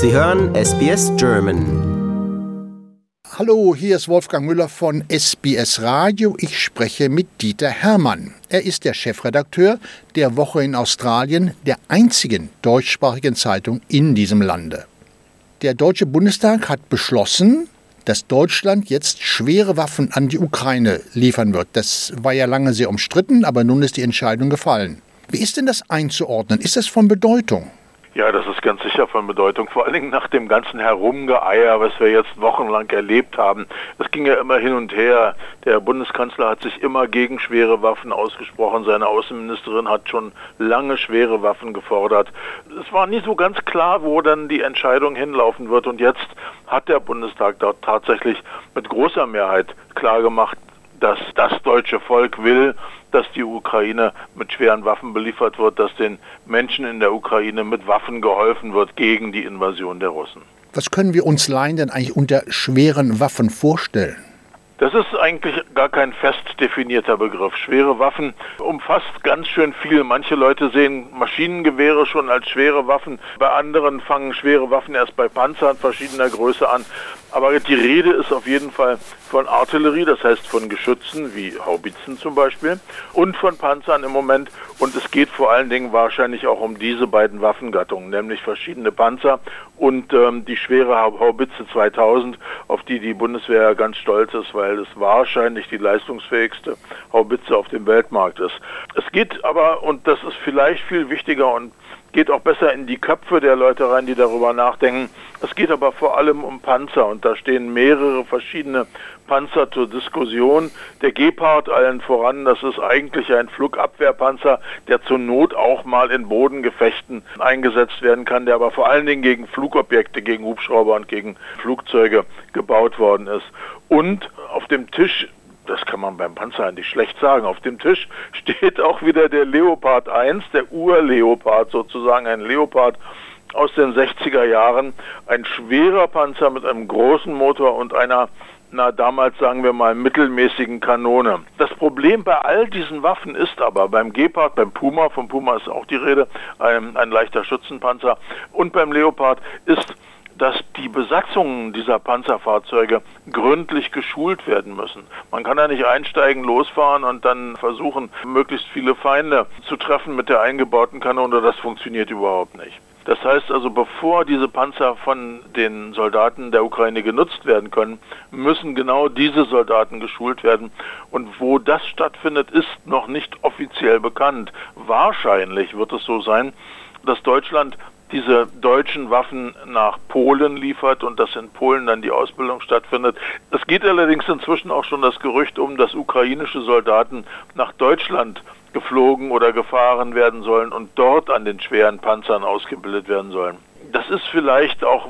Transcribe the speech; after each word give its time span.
Sie 0.00 0.12
hören 0.12 0.54
SBS 0.54 1.10
German. 1.16 1.66
Hallo, 3.36 3.74
hier 3.74 3.96
ist 3.96 4.06
Wolfgang 4.06 4.46
Müller 4.46 4.68
von 4.68 5.02
SBS 5.08 5.82
Radio. 5.82 6.36
Ich 6.38 6.56
spreche 6.56 7.08
mit 7.08 7.26
Dieter 7.42 7.68
Hermann. 7.68 8.32
Er 8.48 8.64
ist 8.64 8.84
der 8.84 8.94
Chefredakteur 8.94 9.80
der 10.14 10.36
Woche 10.36 10.62
in 10.62 10.76
Australien, 10.76 11.52
der 11.66 11.78
einzigen 11.88 12.48
deutschsprachigen 12.62 13.34
Zeitung 13.34 13.80
in 13.88 14.14
diesem 14.14 14.40
Lande. 14.40 14.84
Der 15.62 15.74
Deutsche 15.74 16.06
Bundestag 16.06 16.68
hat 16.68 16.88
beschlossen, 16.88 17.68
dass 18.04 18.28
Deutschland 18.28 18.90
jetzt 18.90 19.20
schwere 19.20 19.76
Waffen 19.76 20.12
an 20.12 20.28
die 20.28 20.38
Ukraine 20.38 21.00
liefern 21.14 21.54
wird. 21.54 21.70
Das 21.72 22.12
war 22.22 22.32
ja 22.32 22.46
lange 22.46 22.72
sehr 22.72 22.88
umstritten, 22.88 23.44
aber 23.44 23.64
nun 23.64 23.82
ist 23.82 23.96
die 23.96 24.02
Entscheidung 24.02 24.48
gefallen. 24.48 25.02
Wie 25.28 25.38
ist 25.38 25.56
denn 25.56 25.66
das 25.66 25.82
einzuordnen? 25.90 26.60
Ist 26.60 26.76
das 26.76 26.86
von 26.86 27.08
Bedeutung? 27.08 27.68
Ja, 28.18 28.32
das 28.32 28.44
ist 28.48 28.62
ganz 28.62 28.82
sicher 28.82 29.06
von 29.06 29.28
Bedeutung, 29.28 29.68
vor 29.68 29.84
allen 29.84 29.92
Dingen 29.92 30.10
nach 30.10 30.26
dem 30.26 30.48
ganzen 30.48 30.80
Herumgeeier, 30.80 31.78
was 31.78 31.92
wir 32.00 32.10
jetzt 32.10 32.40
wochenlang 32.40 32.90
erlebt 32.90 33.38
haben. 33.38 33.68
Es 34.00 34.10
ging 34.10 34.26
ja 34.26 34.34
immer 34.34 34.58
hin 34.58 34.72
und 34.72 34.92
her. 34.92 35.36
Der 35.64 35.78
Bundeskanzler 35.78 36.48
hat 36.48 36.62
sich 36.62 36.82
immer 36.82 37.06
gegen 37.06 37.38
schwere 37.38 37.80
Waffen 37.80 38.12
ausgesprochen. 38.12 38.82
Seine 38.82 39.06
Außenministerin 39.06 39.88
hat 39.88 40.08
schon 40.08 40.32
lange 40.58 40.96
schwere 40.96 41.42
Waffen 41.42 41.72
gefordert. 41.72 42.32
Es 42.84 42.92
war 42.92 43.06
nie 43.06 43.20
so 43.20 43.36
ganz 43.36 43.64
klar, 43.64 44.02
wo 44.02 44.20
dann 44.20 44.48
die 44.48 44.62
Entscheidung 44.62 45.14
hinlaufen 45.14 45.70
wird. 45.70 45.86
Und 45.86 46.00
jetzt 46.00 46.26
hat 46.66 46.88
der 46.88 46.98
Bundestag 46.98 47.60
dort 47.60 47.82
tatsächlich 47.82 48.42
mit 48.74 48.88
großer 48.88 49.28
Mehrheit 49.28 49.76
klargemacht, 49.94 50.58
dass 51.00 51.18
das 51.34 51.52
deutsche 51.62 52.00
Volk 52.00 52.42
will, 52.42 52.74
dass 53.10 53.26
die 53.34 53.42
Ukraine 53.42 54.12
mit 54.34 54.52
schweren 54.52 54.84
Waffen 54.84 55.14
beliefert 55.14 55.58
wird, 55.58 55.78
dass 55.78 55.94
den 55.96 56.18
Menschen 56.46 56.84
in 56.84 57.00
der 57.00 57.12
Ukraine 57.12 57.64
mit 57.64 57.86
Waffen 57.86 58.20
geholfen 58.20 58.74
wird 58.74 58.96
gegen 58.96 59.32
die 59.32 59.44
Invasion 59.44 60.00
der 60.00 60.10
Russen. 60.10 60.42
Was 60.74 60.90
können 60.90 61.14
wir 61.14 61.24
uns 61.24 61.48
Laien 61.48 61.76
denn 61.76 61.90
eigentlich 61.90 62.16
unter 62.16 62.42
schweren 62.48 63.20
Waffen 63.20 63.50
vorstellen? 63.50 64.16
Das 64.78 64.94
ist 64.94 65.12
eigentlich 65.20 65.56
gar 65.74 65.88
kein 65.88 66.12
fest 66.12 66.38
definierter 66.60 67.16
Begriff. 67.16 67.56
Schwere 67.56 67.98
Waffen 67.98 68.32
umfasst 68.58 69.24
ganz 69.24 69.48
schön 69.48 69.72
viel. 69.72 70.04
Manche 70.04 70.36
Leute 70.36 70.70
sehen 70.70 71.08
Maschinengewehre 71.18 72.06
schon 72.06 72.30
als 72.30 72.48
schwere 72.48 72.86
Waffen. 72.86 73.18
Bei 73.40 73.50
anderen 73.50 74.00
fangen 74.00 74.32
schwere 74.34 74.70
Waffen 74.70 74.94
erst 74.94 75.16
bei 75.16 75.26
Panzern 75.26 75.76
verschiedener 75.76 76.28
Größe 76.28 76.70
an. 76.70 76.84
Aber 77.32 77.58
die 77.58 77.74
Rede 77.74 78.12
ist 78.12 78.32
auf 78.32 78.46
jeden 78.46 78.70
Fall 78.70 78.98
von 79.28 79.46
Artillerie, 79.46 80.04
das 80.04 80.24
heißt 80.24 80.46
von 80.46 80.68
Geschützen 80.68 81.34
wie 81.34 81.54
Haubitzen 81.58 82.18
zum 82.18 82.34
Beispiel 82.34 82.80
und 83.12 83.36
von 83.36 83.56
Panzern 83.56 84.02
im 84.02 84.10
Moment. 84.10 84.50
Und 84.78 84.94
es 84.94 85.10
geht 85.10 85.28
vor 85.28 85.52
allen 85.52 85.70
Dingen 85.70 85.92
wahrscheinlich 85.92 86.46
auch 86.46 86.60
um 86.60 86.78
diese 86.78 87.06
beiden 87.06 87.40
Waffengattungen, 87.42 88.10
nämlich 88.10 88.40
verschiedene 88.42 88.90
Panzer 88.90 89.40
und 89.76 90.12
ähm, 90.12 90.44
die 90.44 90.56
schwere 90.56 90.96
Haubitze 90.96 91.66
2000, 91.72 92.38
auf 92.68 92.82
die 92.84 92.98
die 92.98 93.14
Bundeswehr 93.14 93.74
ganz 93.74 93.96
stolz 93.98 94.32
ist, 94.34 94.54
weil 94.54 94.78
es 94.80 94.88
wahrscheinlich 94.94 95.68
die 95.68 95.76
leistungsfähigste 95.76 96.76
Haubitze 97.12 97.56
auf 97.56 97.68
dem 97.68 97.86
Weltmarkt 97.86 98.40
ist. 98.40 98.58
Es 98.94 99.04
geht 99.12 99.44
aber, 99.44 99.82
und 99.82 100.06
das 100.06 100.18
ist 100.24 100.36
vielleicht 100.42 100.82
viel 100.84 101.10
wichtiger 101.10 101.52
und 101.52 101.72
geht 102.12 102.30
auch 102.30 102.40
besser 102.40 102.72
in 102.72 102.86
die 102.86 102.96
Köpfe 102.98 103.40
der 103.40 103.56
Leute 103.56 103.90
rein, 103.90 104.06
die 104.06 104.14
darüber 104.14 104.52
nachdenken. 104.52 105.10
Es 105.40 105.54
geht 105.54 105.70
aber 105.70 105.92
vor 105.92 106.18
allem 106.18 106.42
um 106.42 106.60
Panzer 106.60 107.06
und 107.06 107.24
da 107.24 107.36
stehen 107.36 107.72
mehrere 107.72 108.24
verschiedene 108.24 108.86
Panzer 109.26 109.70
zur 109.70 109.88
Diskussion. 109.88 110.70
Der 111.02 111.12
Gepard 111.12 111.68
allen 111.68 112.00
voran, 112.00 112.44
das 112.44 112.62
ist 112.62 112.80
eigentlich 112.80 113.32
ein 113.32 113.48
Flugabwehrpanzer, 113.48 114.60
der 114.88 115.02
zur 115.02 115.18
Not 115.18 115.54
auch 115.54 115.84
mal 115.84 116.10
in 116.10 116.28
Bodengefechten 116.28 117.22
eingesetzt 117.38 118.02
werden 118.02 118.24
kann, 118.24 118.46
der 118.46 118.56
aber 118.56 118.70
vor 118.70 118.88
allen 118.88 119.06
Dingen 119.06 119.22
gegen 119.22 119.46
Flugobjekte, 119.46 120.22
gegen 120.22 120.44
Hubschrauber 120.44 120.96
und 120.96 121.08
gegen 121.08 121.36
Flugzeuge 121.60 122.24
gebaut 122.52 122.98
worden 122.98 123.26
ist. 123.26 123.46
Und 123.88 124.30
auf 124.52 124.66
dem 124.66 124.90
Tisch 124.90 125.28
das 125.68 125.84
kann 125.86 126.00
man 126.00 126.16
beim 126.16 126.34
Panzer 126.34 126.66
eigentlich 126.66 126.88
schlecht 126.88 127.18
sagen. 127.20 127.46
Auf 127.46 127.60
dem 127.60 127.78
Tisch 127.78 128.08
steht 128.32 128.80
auch 128.80 129.02
wieder 129.02 129.28
der 129.28 129.44
Leopard 129.44 130.08
1, 130.08 130.44
der 130.52 130.70
Urleopard 130.72 131.70
sozusagen, 131.70 132.26
ein 132.26 132.40
Leopard 132.40 132.98
aus 133.54 133.72
den 133.74 133.94
60er 133.94 134.44
Jahren, 134.44 134.92
ein 135.26 135.44
schwerer 135.44 136.06
Panzer 136.06 136.50
mit 136.50 136.64
einem 136.64 136.86
großen 136.86 137.32
Motor 137.32 137.76
und 137.76 137.94
einer 137.94 138.28
na 138.70 138.92
damals 138.92 139.36
sagen 139.38 139.64
wir 139.64 139.72
mal 139.72 139.94
mittelmäßigen 139.94 140.80
Kanone. 140.80 141.40
Das 141.56 141.70
Problem 141.70 142.22
bei 142.22 142.36
all 142.36 142.68
diesen 142.68 143.02
Waffen 143.02 143.34
ist 143.34 143.60
aber 143.60 143.88
beim 143.88 144.12
Gepard, 144.12 144.56
beim 144.56 144.70
Puma, 144.70 145.08
vom 145.08 145.28
Puma 145.28 145.56
ist 145.56 145.68
auch 145.68 145.86
die 145.86 145.96
Rede, 145.96 146.28
ein, 146.58 146.96
ein 146.96 147.10
leichter 147.10 147.44
Schützenpanzer 147.44 148.18
und 148.52 148.72
beim 148.72 148.92
Leopard 148.92 149.40
ist 149.64 149.94
dass 150.38 150.56
die 150.76 150.88
Besatzungen 150.88 151.72
dieser 151.72 151.98
Panzerfahrzeuge 151.98 153.02
gründlich 153.30 153.92
geschult 153.92 154.46
werden 154.46 154.76
müssen. 154.76 155.02
Man 155.30 155.42
kann 155.42 155.58
ja 155.58 155.68
nicht 155.68 155.84
einsteigen, 155.84 156.44
losfahren 156.44 157.04
und 157.04 157.24
dann 157.24 157.56
versuchen, 157.56 158.10
möglichst 158.24 158.66
viele 158.68 158.94
Feinde 158.94 159.46
zu 159.66 159.76
treffen 159.76 160.16
mit 160.16 160.28
der 160.28 160.40
eingebauten 160.40 161.00
Kanone. 161.00 161.40
Das 161.40 161.56
funktioniert 161.56 162.10
überhaupt 162.10 162.56
nicht. 162.56 162.80
Das 163.08 163.24
heißt 163.24 163.50
also, 163.50 163.70
bevor 163.70 164.26
diese 164.26 164.48
Panzer 164.48 164.94
von 164.96 165.40
den 165.56 165.94
Soldaten 165.94 166.52
der 166.52 166.62
Ukraine 166.62 167.02
genutzt 167.02 167.46
werden 167.46 167.70
können, 167.70 167.98
müssen 168.30 168.74
genau 168.74 169.08
diese 169.08 169.46
Soldaten 169.46 169.98
geschult 169.98 170.44
werden. 170.44 170.70
Und 171.10 171.40
wo 171.40 171.58
das 171.58 171.86
stattfindet, 171.86 172.50
ist 172.50 172.68
noch 172.84 173.06
nicht 173.08 173.34
offiziell 173.42 173.98
bekannt. 173.98 174.52
Wahrscheinlich 174.74 175.74
wird 175.74 175.90
es 175.94 176.04
so 176.04 176.20
sein, 176.20 176.52
dass 177.02 177.22
Deutschland 177.22 177.78
diese 178.12 178.46
deutschen 178.60 179.10
Waffen 179.10 179.54
nach 179.66 179.98
Polen 180.08 180.56
liefert 180.56 181.04
und 181.04 181.18
dass 181.20 181.34
in 181.36 181.50
Polen 181.50 181.86
dann 181.86 182.02
die 182.02 182.10
Ausbildung 182.10 182.60
stattfindet. 182.60 183.16
Es 183.50 183.66
geht 183.66 183.84
allerdings 183.84 184.26
inzwischen 184.28 184.70
auch 184.70 184.84
schon 184.84 185.02
das 185.02 185.18
Gerücht 185.20 185.58
um, 185.58 185.76
dass 185.76 185.94
ukrainische 185.94 186.62
Soldaten 186.62 187.24
nach 187.54 187.72
Deutschland 187.72 188.42
geflogen 188.72 189.30
oder 189.30 189.52
gefahren 189.52 190.14
werden 190.14 190.42
sollen 190.42 190.72
und 190.72 190.90
dort 190.94 191.30
an 191.30 191.44
den 191.44 191.60
schweren 191.60 191.98
Panzern 191.98 192.44
ausgebildet 192.44 193.08
werden 193.08 193.30
sollen. 193.30 193.56
Das 193.92 194.08
ist 194.10 194.26
vielleicht 194.28 194.84
auch 194.84 195.08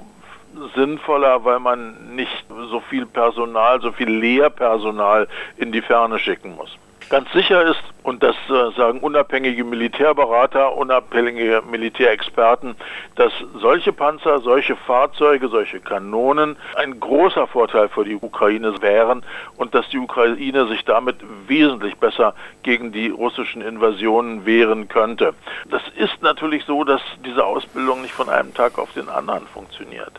sinnvoller, 0.74 1.44
weil 1.44 1.60
man 1.60 2.14
nicht 2.14 2.44
so 2.70 2.80
viel 2.80 3.06
Personal, 3.06 3.80
so 3.80 3.92
viel 3.92 4.10
Lehrpersonal 4.10 5.28
in 5.56 5.72
die 5.72 5.82
Ferne 5.82 6.18
schicken 6.18 6.56
muss. 6.56 6.76
Ganz 7.10 7.30
sicher 7.32 7.62
ist, 7.62 7.82
und 8.08 8.22
das 8.22 8.36
äh, 8.48 8.74
sagen 8.74 9.00
unabhängige 9.00 9.64
Militärberater, 9.64 10.74
unabhängige 10.74 11.62
Militärexperten, 11.70 12.74
dass 13.16 13.30
solche 13.60 13.92
Panzer, 13.92 14.38
solche 14.38 14.76
Fahrzeuge, 14.76 15.48
solche 15.48 15.78
Kanonen 15.78 16.56
ein 16.74 16.98
großer 16.98 17.46
Vorteil 17.46 17.90
für 17.90 18.06
die 18.06 18.14
Ukraine 18.14 18.80
wären 18.80 19.22
und 19.58 19.74
dass 19.74 19.86
die 19.90 19.98
Ukraine 19.98 20.66
sich 20.68 20.86
damit 20.86 21.16
wesentlich 21.46 21.98
besser 21.98 22.34
gegen 22.62 22.92
die 22.92 23.10
russischen 23.10 23.60
Invasionen 23.60 24.46
wehren 24.46 24.88
könnte. 24.88 25.34
Das 25.70 25.82
ist 25.96 26.22
natürlich 26.22 26.64
so, 26.64 26.84
dass 26.84 27.02
diese 27.26 27.44
Ausbildung 27.44 28.00
nicht 28.00 28.14
von 28.14 28.30
einem 28.30 28.54
Tag 28.54 28.78
auf 28.78 28.90
den 28.94 29.10
anderen 29.10 29.46
funktioniert, 29.48 30.12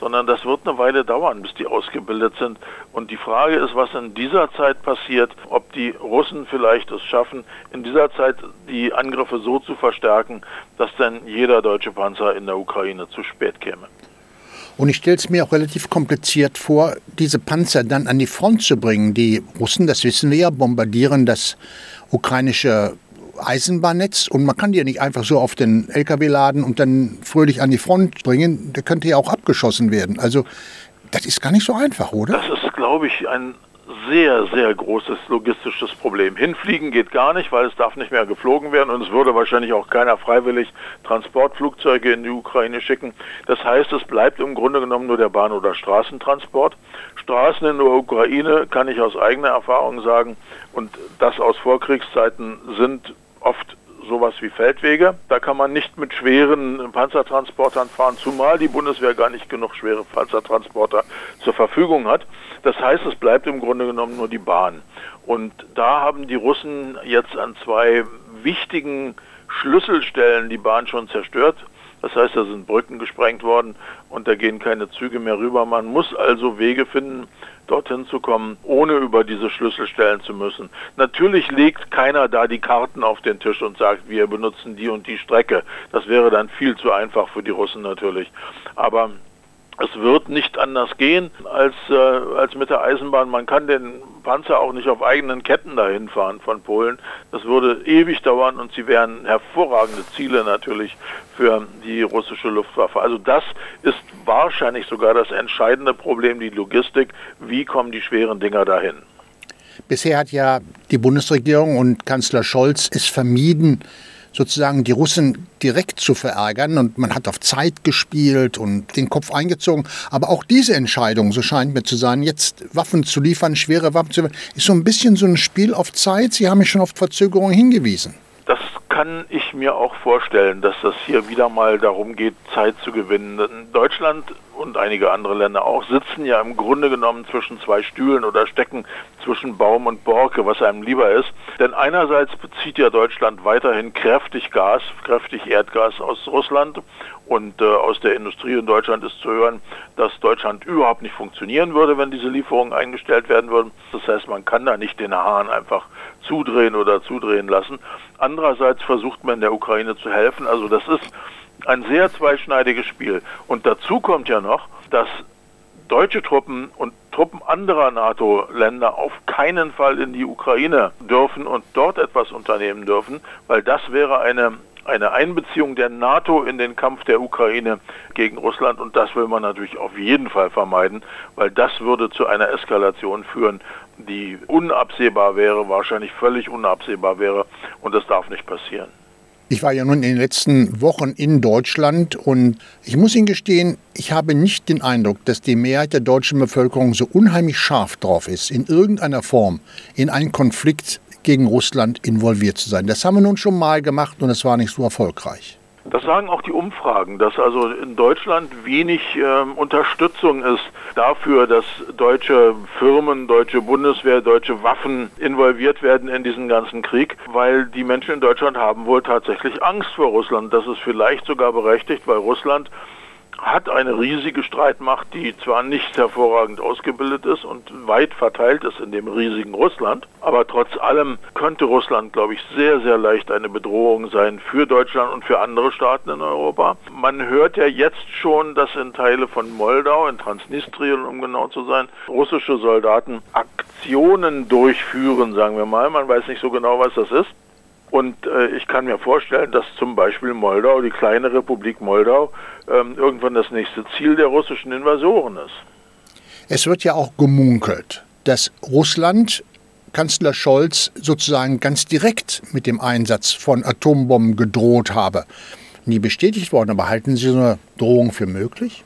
sondern 0.00 0.26
das 0.26 0.44
wird 0.44 0.66
eine 0.66 0.78
Weile 0.78 1.04
dauern, 1.04 1.42
bis 1.42 1.54
die 1.54 1.66
ausgebildet 1.66 2.34
sind. 2.40 2.58
Und 2.92 3.12
die 3.12 3.16
Frage 3.16 3.54
ist, 3.54 3.76
was 3.76 3.94
in 3.94 4.14
dieser 4.14 4.50
Zeit 4.54 4.82
passiert, 4.82 5.30
ob 5.48 5.72
die 5.74 5.90
Russen 5.90 6.46
vielleicht 6.46 6.90
es 6.90 7.02
schaffen, 7.02 7.35
schaffen, 7.36 7.44
in 7.72 7.82
dieser 7.82 8.10
Zeit 8.12 8.36
die 8.68 8.92
Angriffe 8.92 9.40
so 9.40 9.58
zu 9.58 9.74
verstärken, 9.74 10.42
dass 10.78 10.90
dann 10.98 11.26
jeder 11.26 11.62
deutsche 11.62 11.92
Panzer 11.92 12.36
in 12.36 12.46
der 12.46 12.58
Ukraine 12.58 13.08
zu 13.08 13.22
spät 13.22 13.60
käme. 13.60 13.88
Und 14.78 14.90
ich 14.90 14.96
stelle 14.96 15.16
es 15.16 15.30
mir 15.30 15.42
auch 15.44 15.52
relativ 15.52 15.88
kompliziert 15.88 16.58
vor, 16.58 16.96
diese 17.18 17.38
Panzer 17.38 17.82
dann 17.82 18.06
an 18.06 18.18
die 18.18 18.26
Front 18.26 18.62
zu 18.62 18.76
bringen. 18.76 19.14
Die 19.14 19.42
Russen, 19.58 19.86
das 19.86 20.04
wissen 20.04 20.30
wir 20.30 20.38
ja, 20.38 20.50
bombardieren 20.50 21.24
das 21.24 21.56
ukrainische 22.10 22.94
Eisenbahnnetz 23.42 24.28
und 24.28 24.44
man 24.44 24.56
kann 24.56 24.72
die 24.72 24.78
ja 24.78 24.84
nicht 24.84 25.00
einfach 25.00 25.24
so 25.24 25.38
auf 25.38 25.54
den 25.54 25.88
LKW 25.90 26.26
laden 26.26 26.62
und 26.62 26.78
dann 26.78 27.18
fröhlich 27.22 27.62
an 27.62 27.70
die 27.70 27.78
Front 27.78 28.22
bringen. 28.22 28.72
Der 28.74 28.82
könnte 28.82 29.08
ja 29.08 29.16
auch 29.16 29.28
abgeschossen 29.28 29.90
werden. 29.90 30.18
Also 30.18 30.44
das 31.10 31.24
ist 31.24 31.40
gar 31.40 31.52
nicht 31.52 31.64
so 31.64 31.74
einfach, 31.74 32.12
oder? 32.12 32.34
Das 32.34 32.62
ist, 32.62 32.72
glaube 32.74 33.06
ich, 33.06 33.28
ein 33.28 33.54
sehr, 34.08 34.46
sehr 34.48 34.74
großes 34.74 35.18
logistisches 35.28 35.94
Problem. 35.94 36.36
Hinfliegen 36.36 36.90
geht 36.90 37.10
gar 37.10 37.32
nicht, 37.32 37.52
weil 37.52 37.66
es 37.66 37.76
darf 37.76 37.96
nicht 37.96 38.10
mehr 38.10 38.26
geflogen 38.26 38.72
werden 38.72 38.90
und 38.90 39.02
es 39.02 39.10
würde 39.10 39.34
wahrscheinlich 39.34 39.72
auch 39.72 39.88
keiner 39.88 40.16
freiwillig 40.16 40.72
Transportflugzeuge 41.04 42.12
in 42.12 42.22
die 42.22 42.30
Ukraine 42.30 42.80
schicken. 42.80 43.14
Das 43.46 43.62
heißt, 43.62 43.92
es 43.92 44.04
bleibt 44.04 44.40
im 44.40 44.54
Grunde 44.54 44.80
genommen 44.80 45.06
nur 45.06 45.16
der 45.16 45.28
Bahn- 45.28 45.52
oder 45.52 45.74
Straßentransport. 45.74 46.76
Straßen 47.16 47.66
in 47.66 47.78
der 47.78 47.86
Ukraine, 47.86 48.66
kann 48.68 48.88
ich 48.88 49.00
aus 49.00 49.16
eigener 49.16 49.48
Erfahrung 49.48 50.02
sagen, 50.02 50.36
und 50.72 50.90
das 51.18 51.38
aus 51.38 51.56
Vorkriegszeiten 51.58 52.58
sind 52.76 53.14
oft 53.40 53.76
sowas 54.06 54.34
wie 54.40 54.48
Feldwege. 54.50 55.14
Da 55.28 55.38
kann 55.38 55.56
man 55.56 55.72
nicht 55.72 55.98
mit 55.98 56.14
schweren 56.14 56.90
Panzertransportern 56.92 57.88
fahren, 57.88 58.16
zumal 58.16 58.58
die 58.58 58.68
Bundeswehr 58.68 59.14
gar 59.14 59.30
nicht 59.30 59.48
genug 59.48 59.74
schwere 59.74 60.04
Panzertransporter 60.04 61.04
zur 61.42 61.54
Verfügung 61.54 62.06
hat. 62.06 62.26
Das 62.62 62.78
heißt, 62.78 63.04
es 63.06 63.14
bleibt 63.14 63.46
im 63.46 63.60
Grunde 63.60 63.86
genommen 63.86 64.16
nur 64.16 64.28
die 64.28 64.38
Bahn. 64.38 64.82
Und 65.26 65.52
da 65.74 66.00
haben 66.00 66.26
die 66.26 66.34
Russen 66.34 66.98
jetzt 67.04 67.36
an 67.36 67.56
zwei 67.64 68.04
wichtigen 68.42 69.14
Schlüsselstellen 69.48 70.48
die 70.48 70.58
Bahn 70.58 70.86
schon 70.86 71.08
zerstört. 71.08 71.56
Das 72.06 72.14
heißt, 72.14 72.36
da 72.36 72.44
sind 72.44 72.68
Brücken 72.68 73.00
gesprengt 73.00 73.42
worden 73.42 73.74
und 74.10 74.28
da 74.28 74.36
gehen 74.36 74.60
keine 74.60 74.88
Züge 74.88 75.18
mehr 75.18 75.38
rüber. 75.38 75.66
Man 75.66 75.86
muss 75.86 76.14
also 76.14 76.56
Wege 76.56 76.86
finden, 76.86 77.26
dorthin 77.66 78.06
zu 78.06 78.20
kommen, 78.20 78.56
ohne 78.62 78.92
über 78.98 79.24
diese 79.24 79.50
Schlüssel 79.50 79.88
stellen 79.88 80.20
zu 80.20 80.32
müssen. 80.32 80.70
Natürlich 80.96 81.50
legt 81.50 81.90
keiner 81.90 82.28
da 82.28 82.46
die 82.46 82.60
Karten 82.60 83.02
auf 83.02 83.22
den 83.22 83.40
Tisch 83.40 83.60
und 83.60 83.76
sagt, 83.76 84.08
wir 84.08 84.28
benutzen 84.28 84.76
die 84.76 84.88
und 84.88 85.08
die 85.08 85.18
Strecke. 85.18 85.64
Das 85.90 86.06
wäre 86.06 86.30
dann 86.30 86.48
viel 86.48 86.76
zu 86.76 86.92
einfach 86.92 87.28
für 87.30 87.42
die 87.42 87.50
Russen 87.50 87.82
natürlich. 87.82 88.30
Aber 88.76 89.10
es 89.78 89.94
wird 90.00 90.28
nicht 90.28 90.58
anders 90.58 90.90
gehen 90.96 91.30
als, 91.44 91.74
äh, 91.90 91.94
als 91.94 92.54
mit 92.54 92.70
der 92.70 92.80
Eisenbahn. 92.80 93.28
Man 93.28 93.44
kann 93.44 93.66
den 93.66 94.02
Panzer 94.22 94.58
auch 94.58 94.72
nicht 94.72 94.88
auf 94.88 95.02
eigenen 95.02 95.42
Ketten 95.42 95.76
dahin 95.76 96.08
fahren 96.08 96.40
von 96.40 96.62
Polen. 96.62 96.98
Das 97.30 97.44
würde 97.44 97.82
ewig 97.84 98.22
dauern 98.22 98.58
und 98.58 98.72
sie 98.72 98.86
wären 98.86 99.26
hervorragende 99.26 100.04
Ziele 100.16 100.44
natürlich 100.44 100.96
für 101.36 101.66
die 101.84 102.02
russische 102.02 102.48
Luftwaffe. 102.48 103.00
Also 103.00 103.18
das 103.18 103.44
ist 103.82 103.98
wahrscheinlich 104.24 104.86
sogar 104.86 105.12
das 105.12 105.30
entscheidende 105.30 105.92
Problem, 105.92 106.40
die 106.40 106.50
Logistik. 106.50 107.12
Wie 107.40 107.64
kommen 107.64 107.92
die 107.92 108.00
schweren 108.00 108.40
Dinger 108.40 108.64
dahin? 108.64 108.96
Bisher 109.88 110.18
hat 110.18 110.32
ja 110.32 110.60
die 110.90 110.98
Bundesregierung 110.98 111.76
und 111.76 112.06
Kanzler 112.06 112.42
Scholz 112.42 112.88
es 112.92 113.06
vermieden, 113.06 113.80
sozusagen 114.36 114.84
die 114.84 114.92
Russen 114.92 115.48
direkt 115.62 115.98
zu 115.98 116.14
verärgern. 116.14 116.78
Und 116.78 116.98
man 116.98 117.14
hat 117.14 117.26
auf 117.26 117.40
Zeit 117.40 117.84
gespielt 117.84 118.58
und 118.58 118.96
den 118.96 119.08
Kopf 119.08 119.32
eingezogen. 119.32 119.84
Aber 120.10 120.28
auch 120.28 120.44
diese 120.44 120.74
Entscheidung, 120.74 121.32
so 121.32 121.42
scheint 121.42 121.74
mir 121.74 121.82
zu 121.82 121.96
sein, 121.96 122.22
jetzt 122.22 122.64
Waffen 122.74 123.04
zu 123.04 123.20
liefern, 123.20 123.56
schwere 123.56 123.94
Waffen 123.94 124.10
zu 124.10 124.22
liefern, 124.22 124.36
ist 124.54 124.66
so 124.66 124.72
ein 124.72 124.84
bisschen 124.84 125.16
so 125.16 125.26
ein 125.26 125.36
Spiel 125.36 125.74
auf 125.74 125.92
Zeit. 125.92 126.34
Sie 126.34 126.48
haben 126.48 126.58
mich 126.58 126.70
schon 126.70 126.80
auf 126.80 126.92
Verzögerungen 126.94 127.54
hingewiesen. 127.54 128.14
Das 128.44 128.58
kann 128.88 129.24
ich 129.28 129.52
mir 129.54 129.74
auch 129.74 129.94
vorstellen, 129.96 130.60
dass 130.60 130.76
das 130.82 130.94
hier 131.04 131.28
wieder 131.28 131.48
mal 131.48 131.78
darum 131.78 132.14
geht, 132.14 132.34
Zeit 132.54 132.76
zu 132.84 132.92
gewinnen. 132.92 133.40
Deutschland 133.72 134.24
und 134.56 134.76
einige 134.76 135.12
andere 135.12 135.34
Länder 135.34 135.64
auch 135.64 135.84
sitzen 135.84 136.24
ja 136.24 136.40
im 136.40 136.56
Grunde 136.56 136.90
genommen 136.90 137.26
zwischen 137.30 137.60
zwei 137.60 137.82
Stühlen 137.82 138.24
oder 138.24 138.46
stecken 138.46 138.84
zwischen 139.22 139.56
Baum 139.56 139.86
und 139.86 140.04
Borke, 140.04 140.46
was 140.46 140.62
einem 140.62 140.82
lieber 140.82 141.10
ist. 141.10 141.32
Denn 141.58 141.74
einerseits 141.74 142.34
bezieht 142.36 142.78
ja 142.78 142.90
Deutschland 142.90 143.44
weiterhin 143.44 143.92
kräftig 143.92 144.50
Gas, 144.50 144.82
kräftig 145.04 145.46
Erdgas 145.46 146.00
aus 146.00 146.26
Russland 146.26 146.80
und 147.26 147.60
äh, 147.60 147.64
aus 147.64 148.00
der 148.00 148.14
Industrie 148.14 148.54
in 148.54 148.66
Deutschland 148.66 149.04
ist 149.04 149.20
zu 149.20 149.30
hören, 149.30 149.60
dass 149.96 150.18
Deutschland 150.20 150.64
überhaupt 150.64 151.02
nicht 151.02 151.14
funktionieren 151.14 151.74
würde, 151.74 151.98
wenn 151.98 152.10
diese 152.10 152.28
Lieferungen 152.28 152.72
eingestellt 152.72 153.28
werden 153.28 153.50
würden. 153.50 153.72
Das 153.92 154.06
heißt, 154.06 154.28
man 154.28 154.44
kann 154.44 154.64
da 154.64 154.76
nicht 154.76 154.98
den 155.00 155.14
Hahn 155.14 155.50
einfach 155.50 155.86
zudrehen 156.22 156.74
oder 156.74 157.02
zudrehen 157.02 157.48
lassen. 157.48 157.78
Andererseits 158.18 158.82
versucht 158.82 159.24
man 159.24 159.40
der 159.40 159.52
Ukraine 159.52 159.96
zu 159.96 160.10
helfen. 160.10 160.46
Also 160.46 160.68
das 160.68 160.86
ist 160.88 161.12
ein 161.64 161.84
sehr 161.84 162.12
zweischneidiges 162.12 162.86
Spiel. 162.86 163.22
Und 163.46 163.66
dazu 163.66 164.00
kommt 164.00 164.28
ja 164.28 164.40
noch, 164.40 164.68
dass 164.90 165.08
deutsche 165.88 166.22
Truppen 166.22 166.70
und 166.76 166.92
Truppen 167.12 167.40
anderer 167.46 167.90
NATO-Länder 167.90 168.98
auf 168.98 169.12
keinen 169.26 169.72
Fall 169.72 170.00
in 170.00 170.12
die 170.12 170.24
Ukraine 170.24 170.92
dürfen 171.00 171.46
und 171.46 171.64
dort 171.72 171.98
etwas 171.98 172.32
unternehmen 172.32 172.84
dürfen, 172.84 173.20
weil 173.46 173.62
das 173.62 173.80
wäre 173.90 174.20
eine, 174.20 174.54
eine 174.84 175.12
Einbeziehung 175.12 175.76
der 175.76 175.88
NATO 175.88 176.42
in 176.42 176.58
den 176.58 176.76
Kampf 176.76 177.04
der 177.04 177.20
Ukraine 177.20 177.78
gegen 178.14 178.36
Russland 178.36 178.80
und 178.80 178.96
das 178.96 179.14
will 179.16 179.28
man 179.28 179.42
natürlich 179.42 179.78
auf 179.78 179.96
jeden 179.96 180.28
Fall 180.28 180.50
vermeiden, 180.50 181.02
weil 181.36 181.50
das 181.50 181.80
würde 181.80 182.10
zu 182.10 182.26
einer 182.26 182.50
Eskalation 182.50 183.24
führen, 183.24 183.60
die 183.96 184.38
unabsehbar 184.46 185.36
wäre, 185.36 185.68
wahrscheinlich 185.68 186.12
völlig 186.12 186.50
unabsehbar 186.50 187.18
wäre 187.18 187.46
und 187.80 187.94
das 187.94 188.06
darf 188.06 188.28
nicht 188.28 188.44
passieren. 188.44 188.90
Ich 189.48 189.62
war 189.62 189.72
ja 189.72 189.84
nun 189.84 190.02
in 190.02 190.02
den 190.02 190.16
letzten 190.16 190.80
Wochen 190.80 191.10
in 191.10 191.40
Deutschland 191.40 192.16
und 192.16 192.58
ich 192.82 192.96
muss 192.96 193.14
Ihnen 193.14 193.26
gestehen, 193.26 193.78
ich 193.94 194.10
habe 194.10 194.34
nicht 194.34 194.68
den 194.68 194.82
Eindruck, 194.82 195.24
dass 195.24 195.40
die 195.40 195.54
Mehrheit 195.54 195.92
der 195.92 196.00
deutschen 196.00 196.40
Bevölkerung 196.40 196.94
so 196.94 197.08
unheimlich 197.12 197.56
scharf 197.56 197.96
drauf 197.96 198.26
ist, 198.26 198.50
in 198.50 198.66
irgendeiner 198.66 199.22
Form 199.22 199.60
in 199.94 200.10
einen 200.10 200.32
Konflikt 200.32 201.00
gegen 201.22 201.46
Russland 201.46 202.00
involviert 202.04 202.58
zu 202.58 202.68
sein. 202.68 202.88
Das 202.88 203.04
haben 203.04 203.14
wir 203.14 203.20
nun 203.20 203.36
schon 203.36 203.56
mal 203.56 203.82
gemacht 203.82 204.20
und 204.20 204.30
es 204.30 204.44
war 204.44 204.56
nicht 204.56 204.74
so 204.74 204.82
erfolgreich. 204.82 205.58
Das 205.90 206.02
sagen 206.02 206.28
auch 206.28 206.42
die 206.42 206.52
Umfragen, 206.52 207.18
dass 207.18 207.38
also 207.38 207.68
in 207.68 207.94
Deutschland 207.94 208.64
wenig 208.64 209.00
äh, 209.16 209.42
Unterstützung 209.54 210.42
ist 210.42 210.64
dafür, 210.94 211.46
dass 211.46 211.64
deutsche 211.96 212.54
Firmen, 212.78 213.28
deutsche 213.28 213.62
Bundeswehr, 213.62 214.20
deutsche 214.20 214.62
Waffen 214.62 215.10
involviert 215.18 215.82
werden 215.82 216.08
in 216.08 216.24
diesen 216.24 216.48
ganzen 216.48 216.82
Krieg, 216.82 217.16
weil 217.28 217.66
die 217.66 217.84
Menschen 217.84 218.14
in 218.14 218.20
Deutschland 218.20 218.56
haben 218.56 218.86
wohl 218.86 219.02
tatsächlich 219.02 219.62
Angst 219.62 219.90
vor 219.94 220.08
Russland. 220.08 220.52
Das 220.52 220.66
ist 220.66 220.80
vielleicht 220.80 221.24
sogar 221.24 221.52
berechtigt, 221.52 222.02
weil 222.06 222.16
Russland 222.16 222.68
hat 223.46 223.68
eine 223.68 223.96
riesige 223.96 224.42
Streitmacht, 224.42 225.14
die 225.14 225.36
zwar 225.38 225.62
nicht 225.62 225.96
hervorragend 225.96 226.60
ausgebildet 226.60 227.24
ist 227.26 227.44
und 227.44 227.70
weit 227.86 228.12
verteilt 228.12 228.64
ist 228.64 228.80
in 228.80 228.90
dem 228.90 229.06
riesigen 229.06 229.54
Russland, 229.54 230.08
aber 230.20 230.48
trotz 230.48 230.76
allem 230.78 231.18
könnte 231.34 231.64
Russland, 231.64 232.12
glaube 232.12 232.34
ich, 232.34 232.40
sehr, 232.56 232.80
sehr 232.80 232.98
leicht 232.98 233.30
eine 233.30 233.48
Bedrohung 233.48 234.10
sein 234.10 234.40
für 234.40 234.66
Deutschland 234.66 235.12
und 235.12 235.24
für 235.24 235.38
andere 235.38 235.70
Staaten 235.70 236.10
in 236.10 236.22
Europa. 236.22 236.76
Man 236.90 237.24
hört 237.28 237.56
ja 237.56 237.66
jetzt 237.66 238.10
schon, 238.20 238.56
dass 238.56 238.74
in 238.74 238.92
Teile 238.92 239.28
von 239.28 239.56
Moldau, 239.56 240.08
in 240.08 240.18
Transnistrien, 240.18 241.04
um 241.04 241.20
genau 241.20 241.46
zu 241.46 241.64
sein, 241.66 241.88
russische 242.08 242.58
Soldaten 242.58 243.22
Aktionen 243.32 244.48
durchführen, 244.48 245.34
sagen 245.34 245.56
wir 245.56 245.66
mal. 245.66 245.88
Man 245.90 246.08
weiß 246.08 246.26
nicht 246.26 246.40
so 246.40 246.50
genau, 246.50 246.80
was 246.80 246.94
das 246.94 247.12
ist. 247.12 247.30
Und 247.90 248.26
äh, 248.26 248.48
ich 248.48 248.66
kann 248.66 248.86
mir 248.86 248.98
vorstellen, 248.98 249.52
dass 249.52 249.64
zum 249.78 249.94
Beispiel 249.94 250.34
Moldau, 250.34 250.80
die 250.80 250.90
kleine 250.90 251.32
Republik 251.32 251.80
Moldau, 251.80 252.32
ähm, 252.68 252.94
irgendwann 252.96 253.34
das 253.34 253.50
nächste 253.50 253.84
Ziel 253.96 254.16
der 254.16 254.26
russischen 254.26 254.72
Invasoren 254.72 255.36
ist. 255.36 255.54
Es 256.48 256.66
wird 256.66 256.84
ja 256.84 256.94
auch 256.94 257.16
gemunkelt, 257.16 258.04
dass 258.24 258.52
Russland 258.62 259.44
Kanzler 259.92 260.34
Scholz 260.34 260.92
sozusagen 260.94 261.58
ganz 261.58 261.86
direkt 261.86 262.42
mit 262.52 262.66
dem 262.66 262.80
Einsatz 262.80 263.32
von 263.32 263.64
Atombomben 263.64 264.36
gedroht 264.36 264.94
habe. 264.94 265.24
Nie 265.86 265.98
bestätigt 265.98 266.52
worden, 266.52 266.70
aber 266.70 266.88
halten 266.88 267.16
Sie 267.16 267.30
so 267.30 267.38
eine 267.38 267.58
Drohung 267.78 268.12
für 268.12 268.26
möglich? 268.26 268.84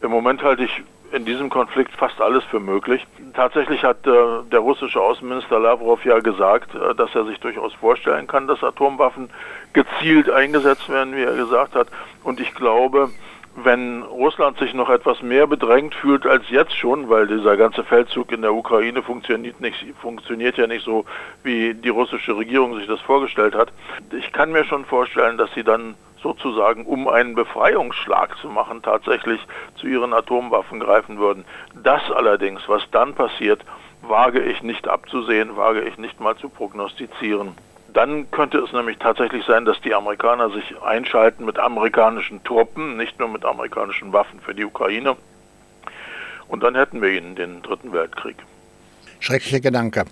Im 0.00 0.10
Moment 0.10 0.42
halte 0.42 0.64
ich 0.64 0.82
in 1.14 1.24
diesem 1.24 1.48
Konflikt 1.48 1.92
fast 1.92 2.20
alles 2.20 2.42
für 2.44 2.60
möglich. 2.60 3.06
Tatsächlich 3.34 3.84
hat 3.84 4.06
äh, 4.06 4.10
der 4.50 4.58
russische 4.58 5.00
Außenminister 5.00 5.60
Lavrov 5.60 6.04
ja 6.04 6.18
gesagt, 6.18 6.74
äh, 6.74 6.94
dass 6.94 7.14
er 7.14 7.24
sich 7.24 7.38
durchaus 7.38 7.72
vorstellen 7.74 8.26
kann, 8.26 8.48
dass 8.48 8.62
Atomwaffen 8.64 9.30
gezielt 9.72 10.28
eingesetzt 10.28 10.88
werden, 10.88 11.14
wie 11.14 11.22
er 11.22 11.34
gesagt 11.34 11.76
hat. 11.76 11.88
Und 12.24 12.40
ich 12.40 12.54
glaube, 12.54 13.10
wenn 13.56 14.02
Russland 14.02 14.58
sich 14.58 14.74
noch 14.74 14.90
etwas 14.90 15.22
mehr 15.22 15.46
bedrängt 15.46 15.94
fühlt 15.94 16.26
als 16.26 16.50
jetzt 16.50 16.76
schon, 16.76 17.08
weil 17.08 17.28
dieser 17.28 17.56
ganze 17.56 17.84
Feldzug 17.84 18.32
in 18.32 18.42
der 18.42 18.52
Ukraine 18.52 19.02
funktioniert, 19.02 19.60
nicht, 19.60 19.86
funktioniert 20.00 20.56
ja 20.56 20.66
nicht 20.66 20.84
so, 20.84 21.04
wie 21.44 21.74
die 21.74 21.88
russische 21.90 22.36
Regierung 22.36 22.74
sich 22.76 22.88
das 22.88 23.00
vorgestellt 23.00 23.54
hat. 23.54 23.72
Ich 24.10 24.32
kann 24.32 24.50
mir 24.50 24.64
schon 24.64 24.84
vorstellen, 24.84 25.38
dass 25.38 25.52
sie 25.54 25.62
dann 25.62 25.94
sozusagen, 26.24 26.86
um 26.86 27.06
einen 27.06 27.36
Befreiungsschlag 27.36 28.36
zu 28.38 28.48
machen, 28.48 28.82
tatsächlich 28.82 29.40
zu 29.76 29.86
ihren 29.86 30.12
Atomwaffen 30.12 30.80
greifen 30.80 31.18
würden. 31.18 31.44
Das 31.84 32.02
allerdings, 32.10 32.62
was 32.66 32.82
dann 32.90 33.14
passiert, 33.14 33.64
wage 34.02 34.40
ich 34.40 34.62
nicht 34.62 34.88
abzusehen, 34.88 35.56
wage 35.56 35.82
ich 35.82 35.98
nicht 35.98 36.18
mal 36.20 36.34
zu 36.36 36.48
prognostizieren. 36.48 37.52
Dann 37.92 38.28
könnte 38.30 38.58
es 38.58 38.72
nämlich 38.72 38.98
tatsächlich 38.98 39.44
sein, 39.44 39.66
dass 39.66 39.80
die 39.82 39.94
Amerikaner 39.94 40.50
sich 40.50 40.82
einschalten 40.82 41.44
mit 41.44 41.58
amerikanischen 41.58 42.42
Truppen, 42.42 42.96
nicht 42.96 43.20
nur 43.20 43.28
mit 43.28 43.44
amerikanischen 43.44 44.12
Waffen 44.12 44.40
für 44.40 44.54
die 44.54 44.64
Ukraine. 44.64 45.16
Und 46.48 46.62
dann 46.62 46.74
hätten 46.74 47.02
wir 47.02 47.10
ihnen 47.10 47.36
den 47.36 47.62
Dritten 47.62 47.92
Weltkrieg. 47.92 48.36
Schrecklicher 49.20 49.60
Gedanke. 49.60 50.04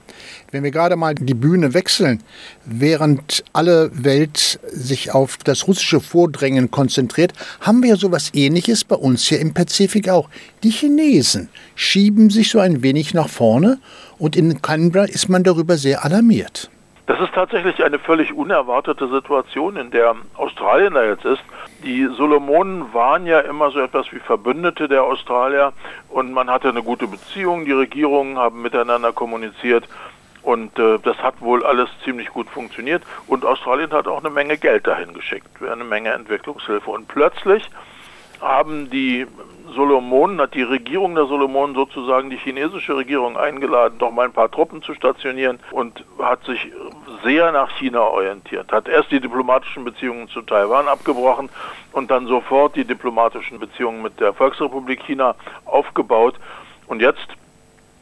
Wenn 0.51 0.63
wir 0.63 0.71
gerade 0.71 0.97
mal 0.97 1.15
die 1.15 1.35
Bühne 1.35 1.75
wechseln, 1.75 2.23
während 2.65 3.45
alle 3.53 3.91
Welt 3.93 4.61
sich 4.67 5.13
auf 5.13 5.39
das 5.39 5.67
russische 5.67 6.01
Vordrängen 6.01 6.71
konzentriert, 6.71 7.33
haben 7.61 7.83
wir 7.83 7.97
so 7.97 8.09
etwas 8.09 8.35
Ähnliches 8.35 8.85
bei 8.85 8.97
uns 8.97 9.27
hier 9.27 9.41
im 9.41 9.55
Pazifik 9.55 10.09
auch. 10.09 10.29
Die 10.63 10.71
Chinesen 10.71 11.49
schieben 11.75 12.31
sich 12.31 12.51
so 12.51 12.59
ein 12.59 12.83
wenig 12.83 13.15
nach 13.15 13.29
vorne 13.29 13.79
und 14.19 14.37
in 14.37 14.63
Canberra 14.63 15.05
ist 15.05 15.29
man 15.29 15.45
darüber 15.45 15.77
sehr 15.77 16.05
alarmiert. 16.05 16.71
Das 17.07 17.21
ist 17.21 17.35
tatsächlich 17.35 17.83
eine 17.83 17.99
völlig 17.99 18.33
unerwartete 18.33 19.09
Situation, 19.09 19.77
in 19.77 19.91
der 19.91 20.15
Australien 20.37 20.95
da 20.95 21.05
jetzt 21.05 21.25
ist. 21.25 21.43
Die 21.85 22.07
Solomonen 22.07 22.95
waren 22.95 23.27
ja 23.27 23.41
immer 23.41 23.73
so 23.73 23.81
etwas 23.81 24.12
wie 24.12 24.21
Verbündete 24.21 24.87
der 24.87 25.03
Australier 25.03 25.73
und 26.11 26.33
man 26.33 26.49
hatte 26.49 26.69
eine 26.69 26.83
gute 26.83 27.09
Beziehung. 27.09 27.65
Die 27.65 27.73
Regierungen 27.73 28.39
haben 28.39 28.62
miteinander 28.62 29.12
kommuniziert 29.12 29.89
und 30.43 30.79
äh, 30.79 30.99
das 31.03 31.19
hat 31.19 31.41
wohl 31.41 31.65
alles 31.65 31.89
ziemlich 32.05 32.29
gut 32.29 32.49
funktioniert. 32.49 33.03
Und 33.27 33.45
Australien 33.45 33.91
hat 33.91 34.07
auch 34.07 34.21
eine 34.21 34.31
Menge 34.31 34.59
Geld 34.59 34.87
dahin 34.87 35.12
geschickt, 35.12 35.49
eine 35.61 35.85
Menge 35.85 36.12
Entwicklungshilfe. 36.12 36.89
Und 36.89 37.09
plötzlich 37.09 37.69
haben 38.43 38.91
die 38.91 39.27
Solomonen, 39.75 40.41
hat 40.41 40.55
die 40.55 40.63
Regierung 40.63 41.15
der 41.15 41.27
Solomonen 41.27 41.75
sozusagen 41.75 42.29
die 42.29 42.37
chinesische 42.37 42.97
Regierung 42.97 43.37
eingeladen, 43.37 43.99
doch 43.99 44.11
mal 44.11 44.27
ein 44.27 44.33
paar 44.33 44.51
Truppen 44.51 44.83
zu 44.83 44.95
stationieren 44.95 45.61
und 45.71 46.05
hat 46.19 46.45
sich 46.45 46.71
sehr 47.25 47.53
nach 47.53 47.71
China 47.79 48.01
orientiert. 48.01 48.71
Hat 48.73 48.89
erst 48.89 49.11
die 49.11 49.21
diplomatischen 49.21 49.85
Beziehungen 49.85 50.29
zu 50.29 50.43
Taiwan 50.43 50.89
abgebrochen 50.89 51.49
und 51.93 52.11
dann 52.11 52.27
sofort 52.27 52.77
die 52.77 52.85
diplomatischen 52.85 53.59
Beziehungen 53.59 54.03
mit 54.03 54.21
der 54.21 54.35
Volksrepublik 54.35 55.03
China 55.05 55.35
aufgebaut. 55.65 56.35
Und 56.87 57.01
jetzt 57.01 57.29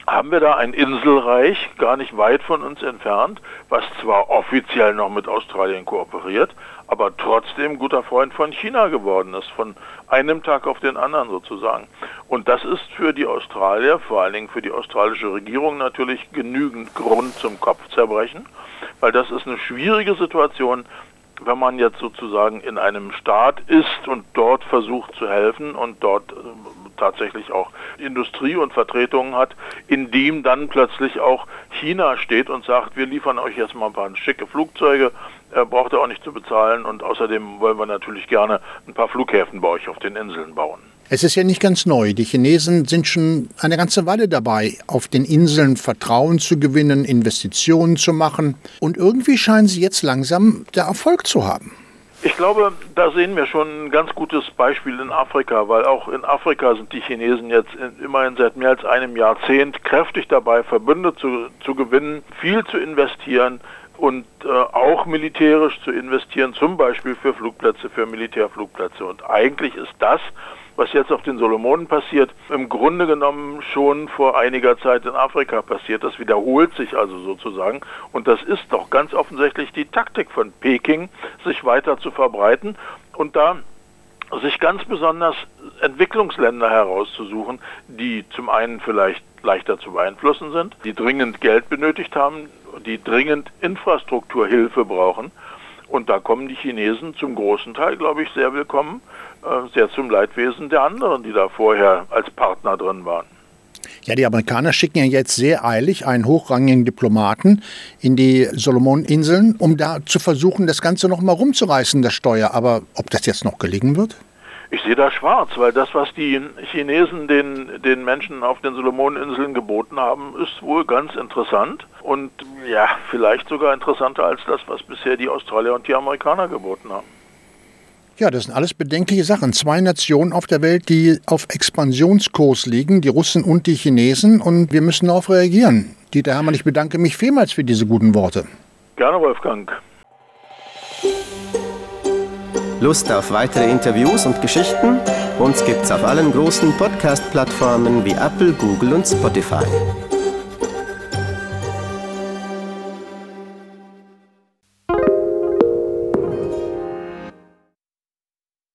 haben 0.06 0.32
wir 0.32 0.40
da 0.40 0.54
ein 0.54 0.72
Inselreich, 0.72 1.70
gar 1.78 1.96
nicht 1.96 2.16
weit 2.16 2.42
von 2.42 2.62
uns 2.62 2.82
entfernt, 2.82 3.40
was 3.68 3.84
zwar 4.00 4.30
offiziell 4.30 4.94
noch 4.94 5.10
mit 5.10 5.28
Australien 5.28 5.84
kooperiert, 5.84 6.50
aber 6.90 7.16
trotzdem 7.16 7.78
guter 7.78 8.02
Freund 8.02 8.34
von 8.34 8.50
China 8.50 8.88
geworden 8.88 9.32
ist, 9.34 9.48
von 9.52 9.76
einem 10.08 10.42
Tag 10.42 10.66
auf 10.66 10.80
den 10.80 10.96
anderen 10.96 11.30
sozusagen. 11.30 11.86
Und 12.26 12.48
das 12.48 12.64
ist 12.64 12.82
für 12.96 13.12
die 13.12 13.26
Australier, 13.26 14.00
vor 14.00 14.22
allen 14.22 14.32
Dingen 14.32 14.48
für 14.48 14.60
die 14.60 14.72
australische 14.72 15.32
Regierung 15.32 15.78
natürlich 15.78 16.32
genügend 16.32 16.92
Grund 16.96 17.32
zum 17.36 17.60
Kopfzerbrechen, 17.60 18.44
weil 18.98 19.12
das 19.12 19.30
ist 19.30 19.46
eine 19.46 19.56
schwierige 19.58 20.16
Situation, 20.16 20.84
wenn 21.42 21.58
man 21.60 21.78
jetzt 21.78 21.98
sozusagen 22.00 22.60
in 22.60 22.76
einem 22.76 23.12
Staat 23.12 23.60
ist 23.68 24.08
und 24.08 24.24
dort 24.34 24.64
versucht 24.64 25.14
zu 25.14 25.28
helfen 25.28 25.76
und 25.76 26.02
dort 26.02 26.32
äh, 26.32 26.34
tatsächlich 27.00 27.50
auch 27.50 27.70
Industrie 27.98 28.54
und 28.54 28.72
Vertretungen 28.72 29.34
hat, 29.34 29.56
in 29.88 30.12
dem 30.12 30.44
dann 30.44 30.68
plötzlich 30.68 31.18
auch 31.18 31.48
China 31.70 32.16
steht 32.16 32.48
und 32.48 32.64
sagt, 32.64 32.96
wir 32.96 33.06
liefern 33.06 33.40
euch 33.40 33.56
jetzt 33.56 33.74
mal 33.74 33.86
ein 33.86 33.92
paar 33.92 34.14
schicke 34.16 34.46
Flugzeuge, 34.46 35.10
äh, 35.52 35.64
braucht 35.64 35.92
ihr 35.92 36.00
auch 36.00 36.06
nicht 36.06 36.22
zu 36.22 36.32
bezahlen 36.32 36.84
und 36.84 37.02
außerdem 37.02 37.58
wollen 37.58 37.78
wir 37.78 37.86
natürlich 37.86 38.28
gerne 38.28 38.60
ein 38.86 38.94
paar 38.94 39.08
Flughäfen 39.08 39.60
bei 39.60 39.68
euch 39.68 39.88
auf 39.88 39.98
den 39.98 40.14
Inseln 40.14 40.54
bauen. 40.54 40.80
Es 41.12 41.24
ist 41.24 41.34
ja 41.34 41.42
nicht 41.42 41.60
ganz 41.60 41.86
neu. 41.86 42.12
Die 42.12 42.22
Chinesen 42.22 42.84
sind 42.84 43.08
schon 43.08 43.48
eine 43.58 43.76
ganze 43.76 44.06
Weile 44.06 44.28
dabei, 44.28 44.78
auf 44.86 45.08
den 45.08 45.24
Inseln 45.24 45.76
Vertrauen 45.76 46.38
zu 46.38 46.60
gewinnen, 46.60 47.04
Investitionen 47.04 47.96
zu 47.96 48.12
machen. 48.12 48.54
Und 48.78 48.96
irgendwie 48.96 49.36
scheinen 49.36 49.66
sie 49.66 49.80
jetzt 49.80 50.02
langsam 50.02 50.66
der 50.76 50.84
Erfolg 50.84 51.26
zu 51.26 51.44
haben. 51.44 51.72
Ich 52.22 52.36
glaube, 52.36 52.72
da 52.94 53.10
sehen 53.12 53.34
wir 53.34 53.46
schon 53.46 53.86
ein 53.86 53.90
ganz 53.90 54.14
gutes 54.14 54.50
Beispiel 54.50 55.00
in 55.00 55.10
Afrika, 55.10 55.68
weil 55.68 55.86
auch 55.86 56.06
in 56.08 56.22
Afrika 56.24 56.74
sind 56.74 56.92
die 56.92 57.00
Chinesen 57.00 57.48
jetzt 57.48 57.70
immerhin 58.02 58.36
seit 58.36 58.58
mehr 58.58 58.70
als 58.70 58.84
einem 58.84 59.16
Jahrzehnt 59.16 59.82
kräftig 59.84 60.28
dabei, 60.28 60.62
Verbünde 60.62 61.14
zu, 61.14 61.46
zu 61.64 61.74
gewinnen, 61.74 62.22
viel 62.38 62.62
zu 62.64 62.76
investieren 62.76 63.60
und 63.96 64.26
äh, 64.44 64.48
auch 64.48 65.06
militärisch 65.06 65.80
zu 65.82 65.92
investieren, 65.92 66.52
zum 66.52 66.76
Beispiel 66.76 67.14
für 67.14 67.32
Flugplätze, 67.32 67.88
für 67.88 68.04
Militärflugplätze. 68.04 69.04
Und 69.04 69.24
eigentlich 69.28 69.74
ist 69.74 69.94
das 69.98 70.20
was 70.76 70.92
jetzt 70.92 71.12
auf 71.12 71.22
den 71.22 71.38
Solomonen 71.38 71.86
passiert, 71.86 72.30
im 72.48 72.68
Grunde 72.68 73.06
genommen 73.06 73.62
schon 73.62 74.08
vor 74.08 74.38
einiger 74.38 74.78
Zeit 74.78 75.04
in 75.04 75.14
Afrika 75.14 75.62
passiert. 75.62 76.02
Das 76.04 76.18
wiederholt 76.18 76.74
sich 76.74 76.96
also 76.96 77.18
sozusagen. 77.20 77.80
Und 78.12 78.26
das 78.28 78.42
ist 78.42 78.64
doch 78.70 78.90
ganz 78.90 79.12
offensichtlich 79.14 79.72
die 79.72 79.84
Taktik 79.84 80.30
von 80.30 80.52
Peking, 80.52 81.08
sich 81.44 81.64
weiter 81.64 81.98
zu 81.98 82.10
verbreiten 82.10 82.76
und 83.14 83.36
da 83.36 83.56
sich 84.42 84.60
ganz 84.60 84.84
besonders 84.84 85.34
Entwicklungsländer 85.80 86.70
herauszusuchen, 86.70 87.58
die 87.88 88.24
zum 88.30 88.48
einen 88.48 88.80
vielleicht 88.80 89.24
leichter 89.42 89.78
zu 89.78 89.92
beeinflussen 89.92 90.52
sind, 90.52 90.76
die 90.84 90.94
dringend 90.94 91.40
Geld 91.40 91.68
benötigt 91.68 92.14
haben, 92.14 92.48
die 92.86 93.02
dringend 93.02 93.50
Infrastrukturhilfe 93.60 94.84
brauchen. 94.84 95.32
Und 95.88 96.08
da 96.08 96.20
kommen 96.20 96.46
die 96.46 96.54
Chinesen 96.54 97.16
zum 97.16 97.34
großen 97.34 97.74
Teil, 97.74 97.96
glaube 97.96 98.22
ich, 98.22 98.30
sehr 98.30 98.52
willkommen. 98.52 99.02
Äh, 99.42 99.68
sehr 99.74 99.90
zum 99.90 100.10
Leidwesen 100.10 100.68
der 100.68 100.82
anderen, 100.82 101.22
die 101.22 101.32
da 101.32 101.48
vorher 101.48 102.06
als 102.10 102.30
Partner 102.30 102.76
drin 102.76 103.04
waren. 103.04 103.26
Ja, 104.04 104.14
die 104.14 104.26
Amerikaner 104.26 104.72
schicken 104.72 104.98
ja 104.98 105.04
jetzt 105.04 105.36
sehr 105.36 105.64
eilig 105.64 106.06
einen 106.06 106.26
hochrangigen 106.26 106.84
Diplomaten 106.84 107.62
in 108.00 108.16
die 108.16 108.48
Solomoninseln, 108.52 109.56
um 109.58 109.76
da 109.76 109.98
zu 110.04 110.18
versuchen, 110.18 110.66
das 110.66 110.82
Ganze 110.82 111.08
noch 111.08 111.20
mal 111.20 111.32
rumzureißen, 111.32 112.02
das 112.02 112.12
Steuer. 112.12 112.52
Aber 112.52 112.82
ob 112.94 113.10
das 113.10 113.26
jetzt 113.26 113.44
noch 113.44 113.58
gelingen 113.58 113.96
wird? 113.96 114.16
Ich 114.72 114.82
sehe 114.82 114.94
da 114.94 115.10
schwarz, 115.10 115.50
weil 115.56 115.72
das, 115.72 115.92
was 115.94 116.12
die 116.14 116.40
Chinesen 116.70 117.26
den, 117.26 117.82
den 117.82 118.04
Menschen 118.04 118.42
auf 118.42 118.60
den 118.60 118.74
Solomoninseln 118.74 119.52
geboten 119.52 119.98
haben, 119.98 120.34
ist 120.40 120.62
wohl 120.62 120.84
ganz 120.84 121.14
interessant 121.16 121.86
und 122.02 122.30
ja, 122.70 122.88
vielleicht 123.10 123.48
sogar 123.48 123.74
interessanter 123.74 124.24
als 124.24 124.40
das, 124.46 124.60
was 124.66 124.82
bisher 124.82 125.16
die 125.16 125.28
Australier 125.28 125.74
und 125.74 125.88
die 125.88 125.94
Amerikaner 125.94 126.46
geboten 126.46 126.90
haben. 126.90 127.19
Ja, 128.20 128.30
das 128.30 128.44
sind 128.44 128.54
alles 128.54 128.74
bedenkliche 128.74 129.24
Sachen. 129.24 129.54
Zwei 129.54 129.80
Nationen 129.80 130.34
auf 130.34 130.46
der 130.46 130.60
Welt, 130.60 130.90
die 130.90 131.18
auf 131.24 131.46
Expansionskurs 131.48 132.66
liegen, 132.66 133.00
die 133.00 133.08
Russen 133.08 133.42
und 133.42 133.66
die 133.66 133.74
Chinesen. 133.74 134.42
Und 134.42 134.74
wir 134.74 134.82
müssen 134.82 135.06
darauf 135.06 135.30
reagieren. 135.30 135.96
Dieter 136.12 136.34
Hermann, 136.34 136.52
ich 136.52 136.62
bedanke 136.62 136.98
mich 136.98 137.16
vielmals 137.16 137.52
für 137.52 137.64
diese 137.64 137.86
guten 137.86 138.14
Worte. 138.14 138.44
Gerne, 138.96 139.18
Wolfgang. 139.18 139.72
Lust 142.82 143.10
auf 143.10 143.30
weitere 143.32 143.70
Interviews 143.70 144.26
und 144.26 144.42
Geschichten? 144.42 144.98
Uns 145.38 145.64
gibt's 145.64 145.90
auf 145.90 146.04
allen 146.04 146.30
großen 146.30 146.76
Podcast-Plattformen 146.76 148.04
wie 148.04 148.12
Apple, 148.12 148.52
Google 148.52 148.92
und 148.92 149.06
Spotify. 149.06 149.64